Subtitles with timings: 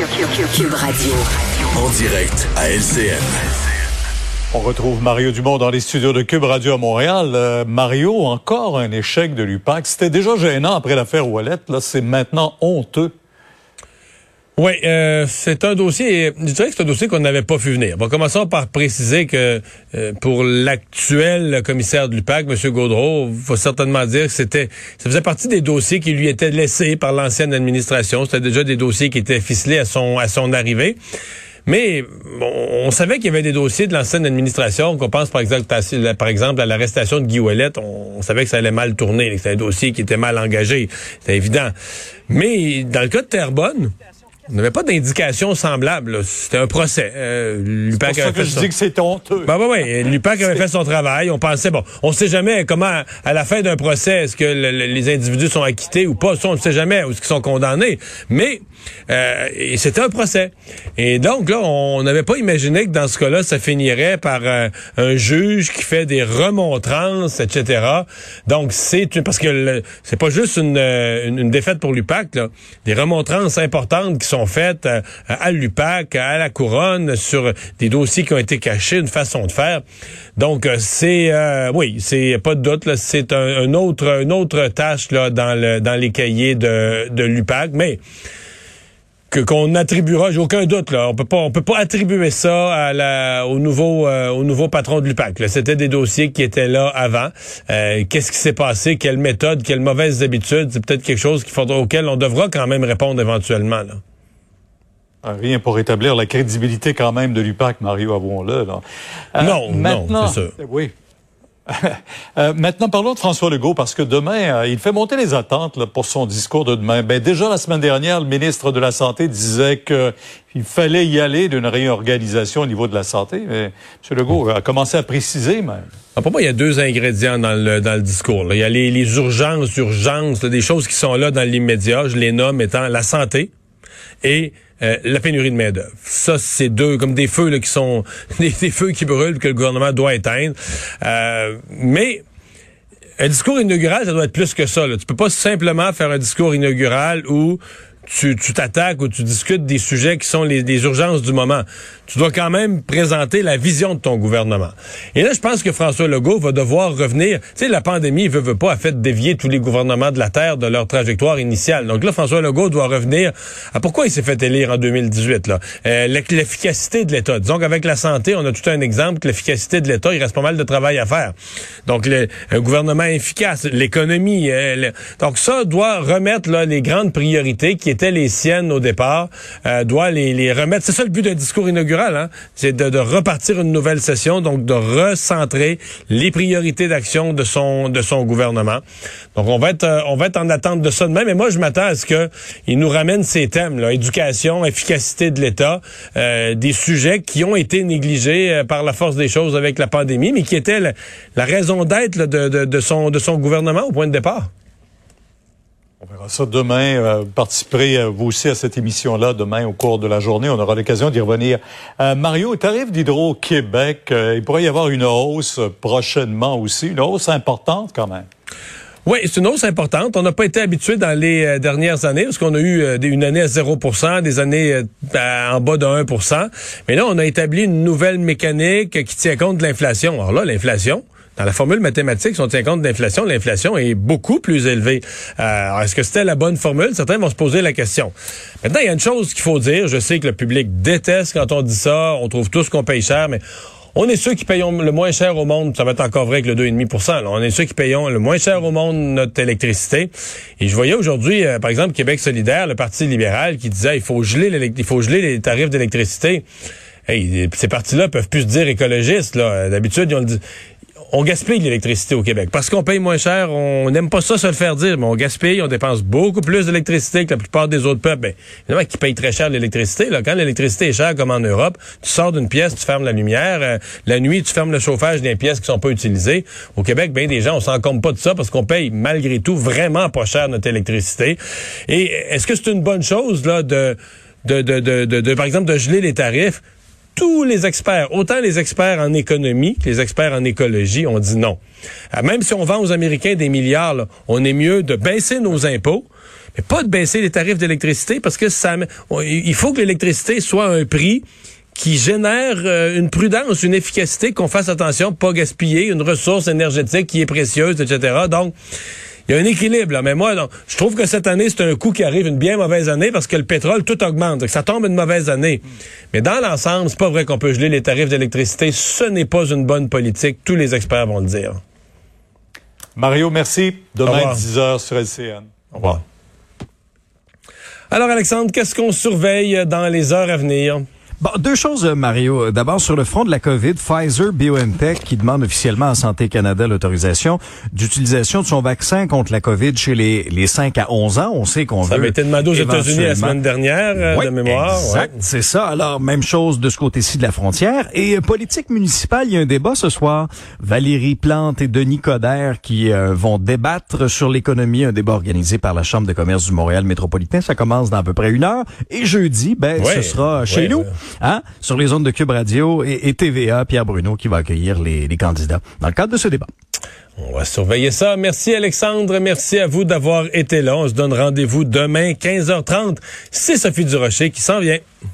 [0.00, 1.12] Cube Radio.
[1.76, 3.20] En direct à LCN.
[4.54, 7.32] On retrouve Mario Dumont dans les studios de Cube Radio à Montréal.
[7.34, 9.86] Euh, Mario, encore un échec de l'UPAC.
[9.86, 11.58] C'était déjà gênant après l'affaire Wallet.
[11.68, 13.12] Là, c'est maintenant honteux.
[14.58, 17.72] Oui, euh, c'est un dossier, je dirais que c'est un dossier qu'on n'avait pas vu
[17.72, 17.96] venir.
[17.96, 19.62] Bon, commençons par préciser que
[19.94, 22.70] euh, pour l'actuel commissaire de l'UPAC, M.
[22.70, 26.50] Gaudreau, il faut certainement dire que c'était, ça faisait partie des dossiers qui lui étaient
[26.50, 28.26] laissés par l'ancienne administration.
[28.26, 30.96] C'était déjà des dossiers qui étaient ficelés à son, à son arrivée.
[31.66, 32.04] Mais
[32.40, 36.14] on savait qu'il y avait des dossiers de l'ancienne administration, qu'on pense par exemple, à,
[36.14, 39.36] par exemple à l'arrestation de Guy Ouellet, on, savait que ça allait mal tourner, que
[39.36, 40.88] c'était un dossier qui était mal engagé,
[41.20, 41.68] c'était évident.
[42.28, 43.92] Mais dans le cas de Terrebonne,
[44.50, 46.24] on n'avait pas d'indication semblable.
[46.24, 47.12] C'était un procès.
[47.14, 49.44] Euh, c'est pour ça que je dis que c'est honteux.
[49.46, 50.02] Ben, ben, ouais.
[50.02, 51.30] L'UPAC avait fait son travail.
[51.30, 55.14] On pensait, bon, on sait jamais comment, à la fin d'un procès, est-ce que les
[55.14, 56.36] individus sont acquittés ou pas.
[56.36, 57.98] Ça, on ne sait jamais, ou est-ce qu'ils sont condamnés.
[58.28, 58.60] Mais
[59.10, 60.52] euh, c'était un procès.
[60.96, 64.68] Et donc, là, on n'avait pas imaginé que dans ce cas-là, ça finirait par euh,
[64.96, 67.82] un juge qui fait des remontrances, etc.
[68.46, 72.48] Donc, c'est parce que c'est pas juste une, une, une défaite pour l'UPAC, là.
[72.84, 78.24] Des remontrances importantes qui sont faites euh, à, l'UPAC, à la couronne, sur des dossiers
[78.24, 79.82] qui ont été cachés, une façon de faire.
[80.36, 85.10] Donc, euh, c'est, euh, oui, c'est pas de doute, c'est un, autre, une autre tâche
[85.10, 87.98] là, dans, le, dans les cahiers de, de l'UPAC, mais
[89.30, 92.92] que qu'on attribuera, j'ai aucun doute là, on peut pas on peut pas attribuer ça
[93.46, 95.40] au nouveau au nouveau patron de l'UPAC.
[95.46, 97.28] C'était des dossiers qui étaient là avant.
[97.68, 101.78] qu'est-ce qui s'est passé, quelle méthode, quelles mauvaises habitudes, c'est peut-être quelque chose qu'il faudra
[101.78, 103.94] auquel on devra quand même répondre éventuellement là.
[105.22, 108.66] Rien pour établir la crédibilité quand même de l'UPAC, Mario, avouons-le.
[109.34, 110.64] Euh, non, non, c'est ça.
[110.68, 110.90] Oui.
[112.38, 115.84] Euh, maintenant, parlons de François Legault, parce que demain, euh, il fait monter les attentes
[115.86, 117.02] pour son discours de demain.
[117.02, 121.48] Ben, déjà, la semaine dernière, le ministre de la Santé disait qu'il fallait y aller
[121.48, 123.42] d'une réorganisation au niveau de la santé.
[123.46, 123.64] Mais
[124.10, 124.16] M.
[124.16, 125.84] Legault a commencé à préciser même.
[126.16, 128.52] Ah, pour moi, il y a deux ingrédients dans le, dans le discours.
[128.52, 132.08] Il y a les, les urgences, urgences, des choses qui sont là dans l'immédiat.
[132.08, 133.50] Je les nomme étant la santé
[134.22, 135.92] et euh, la pénurie de main d'œuvre.
[136.02, 138.04] Ça, c'est deux comme des feux là, qui sont
[138.38, 140.54] des, feux qui brûlent que le gouvernement doit éteindre.
[141.04, 142.22] Euh, mais
[143.18, 144.86] un discours inaugural, ça doit être plus que ça.
[144.86, 144.96] Là.
[144.96, 147.58] Tu peux pas simplement faire un discours inaugural où
[148.10, 151.62] tu t'attaques ou tu discutes des sujets qui sont les, les, urgences du moment.
[152.06, 154.70] Tu dois quand même présenter la vision de ton gouvernement.
[155.14, 157.38] Et là, je pense que François Legault va devoir revenir.
[157.40, 160.28] Tu sais, la pandémie, veut, veut pas, a fait dévier tous les gouvernements de la
[160.28, 161.86] Terre de leur trajectoire initiale.
[161.86, 163.32] Donc là, François Legault doit revenir
[163.72, 165.46] à pourquoi il s'est fait élire en 2018.
[165.46, 165.60] là?
[165.86, 167.38] Euh, L'efficacité de l'État.
[167.38, 170.34] Disons qu'avec la santé, on a tout un exemple que l'efficacité de l'État, il reste
[170.34, 171.32] pas mal de travail à faire.
[171.86, 174.50] Donc, le, un gouvernement efficace, l'économie.
[174.50, 179.28] Euh, donc ça doit remettre là, les grandes priorités qui étaient les siennes au départ,
[179.66, 180.84] euh, doit les, remettre.
[180.86, 182.30] C'est ça le but d'un discours inaugural, hein?
[182.54, 185.78] c'est de, de, repartir une nouvelle session, donc de recentrer
[186.08, 188.78] les priorités d'action de son de son gouvernement.
[189.36, 191.24] Donc on va être euh, on va être en attente de ça demain.
[191.24, 192.30] Mais moi je m'attends à ce que
[192.66, 195.80] il nous ramène ces thèmes, là, éducation, efficacité de l'État,
[196.16, 199.86] euh, des sujets qui ont été négligés euh, par la force des choses avec la
[199.86, 200.92] pandémie, mais qui étaient la,
[201.36, 204.50] la raison d'être de, de, de son de son gouvernement au point de départ.
[206.02, 206.96] On verra ça demain.
[206.96, 210.48] Euh, participerez euh, vous aussi à cette émission-là demain au cours de la journée.
[210.48, 211.58] On aura l'occasion d'y revenir.
[212.00, 217.28] Euh, Mario, tarif d'Hydro-Québec, euh, il pourrait y avoir une hausse prochainement aussi, une hausse
[217.28, 218.24] importante quand même.
[219.04, 220.16] Oui, c'est une hausse importante.
[220.16, 223.42] On n'a pas été habitué dans les dernières années, parce qu'on a eu une année
[223.42, 224.82] à 0% des années
[225.14, 226.48] en bas de 1%
[226.88, 230.14] Mais là, on a établi une nouvelle mécanique qui tient compte de l'inflation.
[230.14, 231.02] Alors là, l'inflation,
[231.40, 235.00] dans la formule mathématique, si on tient compte de l'inflation, l'inflation est beaucoup plus élevée.
[235.38, 236.90] Euh, Est-ce que c'était la bonne formule?
[236.92, 238.12] Certains vont se poser la question.
[238.62, 239.88] Maintenant, il y a une chose qu'il faut dire.
[239.88, 242.12] Je sais que le public déteste quand on dit ça.
[242.20, 243.38] On trouve tous qu'on paye cher, mais
[243.94, 245.74] on est ceux qui payons le moins cher au monde.
[245.74, 248.36] Ça va être encore vrai avec le 2,5% On est ceux qui payons le moins
[248.36, 250.10] cher au monde notre électricité.
[250.60, 254.02] Et je voyais aujourd'hui, euh, par exemple, Québec solidaire, le Parti libéral, qui disait il
[254.02, 256.44] faut geler, il faut geler les tarifs d'électricité.
[257.08, 259.36] Hey, ces partis-là peuvent plus se dire écologistes.
[259.36, 260.38] D'habitude, ils ont dit
[261.12, 262.50] on gaspille l'électricité au Québec.
[262.52, 265.16] Parce qu'on paye moins cher, on n'aime pas ça se le faire dire, mais on
[265.16, 268.20] gaspille, on dépense beaucoup plus d'électricité que la plupart des autres peuples.
[268.20, 268.34] Ben,
[268.68, 270.08] évidemment, qui payent très cher l'électricité.
[270.24, 273.58] Quand l'électricité est chère, comme en Europe, tu sors d'une pièce, tu fermes la lumière.
[273.62, 276.44] Euh, la nuit, tu fermes le chauffage des pièces qui sont pas utilisées.
[276.76, 279.56] Au Québec, ben des gens, on s'en pas de ça parce qu'on paye malgré tout
[279.56, 281.36] vraiment pas cher notre électricité.
[281.88, 283.96] Et est-ce que c'est une bonne chose là de
[284.44, 286.62] de, de, de, de, par exemple, de geler les tarifs?
[287.20, 291.36] Tous les experts, autant les experts en économie que les experts en écologie, ont dit
[291.36, 291.58] non.
[292.16, 295.66] Euh, même si on vend aux Américains des milliards, on est mieux de baisser nos
[295.66, 296.06] impôts,
[296.56, 298.74] mais pas de baisser les tarifs d'électricité parce que ça,
[299.22, 301.22] il faut que l'électricité soit un prix
[301.74, 307.06] qui génère euh, une prudence, une efficacité, qu'on fasse attention, pas gaspiller une ressource énergétique
[307.06, 308.14] qui est précieuse, etc.
[308.30, 308.54] Donc,
[309.30, 310.02] il y a un équilibre, là.
[310.02, 310.34] Mais moi,
[310.66, 313.28] je trouve que cette année, c'est un coup qui arrive, une bien mauvaise année, parce
[313.28, 314.44] que le pétrole, tout augmente.
[314.48, 315.62] Ça tombe une mauvaise année.
[316.12, 318.72] Mais dans l'ensemble, c'est pas vrai qu'on peut geler les tarifs d'électricité.
[318.72, 320.38] Ce n'est pas une bonne politique.
[320.44, 321.52] Tous les experts vont le dire.
[322.96, 323.76] Mario, merci.
[323.94, 325.44] Demain, 10h sur LCN.
[325.72, 326.02] Au revoir.
[327.88, 330.80] Alors, Alexandre, qu'est-ce qu'on surveille dans les heures à venir?
[331.22, 332.50] Bon, deux choses, euh, Mario.
[332.50, 336.66] D'abord, sur le front de la COVID, Pfizer BioNTech qui demande officiellement à Santé Canada
[336.66, 337.38] l'autorisation
[337.74, 341.32] d'utilisation de son vaccin contre la COVID chez les, les 5 à 11 ans.
[341.34, 341.90] On sait qu'on veut...
[341.90, 344.72] Ça avait été demandé aux États-Unis la semaine dernière, euh, de mémoire.
[344.72, 345.66] Exact, c'est ça.
[345.66, 347.90] Alors, même chose de ce côté-ci de la frontière.
[347.92, 350.26] Et euh, politique municipale, il y a un débat ce soir.
[350.58, 355.82] Valérie Plante et Denis Coderre qui vont débattre sur l'économie, un débat organisé par la
[355.82, 357.42] Chambre de commerce du Montréal métropolitain.
[357.42, 358.64] Ça commence dans à peu près une heure.
[358.88, 360.84] Et jeudi, ben, ce sera chez nous.
[361.20, 361.42] Hein?
[361.60, 365.16] sur les zones de Cube Radio et, TVA, Pierre Bruno qui va accueillir les, les
[365.16, 366.46] candidats dans le cadre de ce débat.
[367.18, 368.16] On va surveiller ça.
[368.16, 369.18] Merci Alexandre.
[369.18, 370.76] Merci à vous d'avoir été là.
[370.76, 372.96] On se donne rendez-vous demain 15h30.
[373.30, 374.78] C'est Sophie Durocher qui s'en vient.